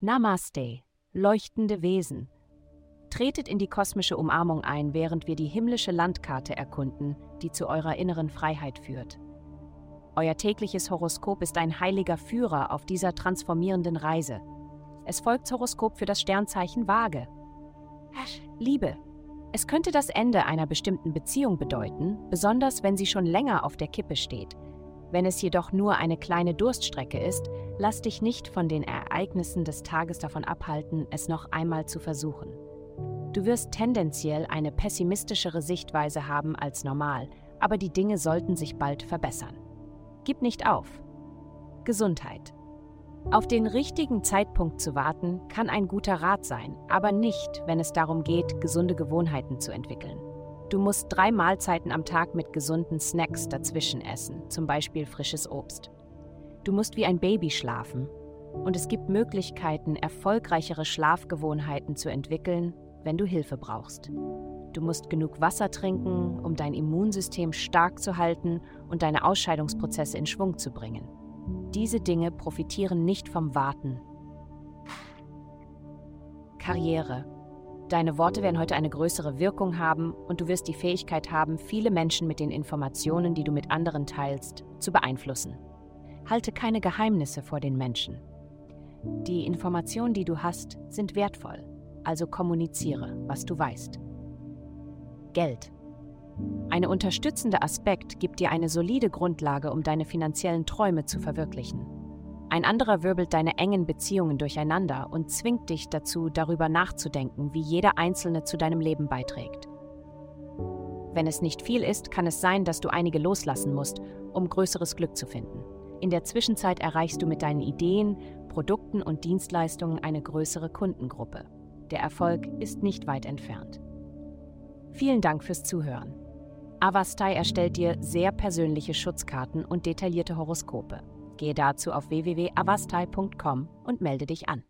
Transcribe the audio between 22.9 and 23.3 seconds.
sie schon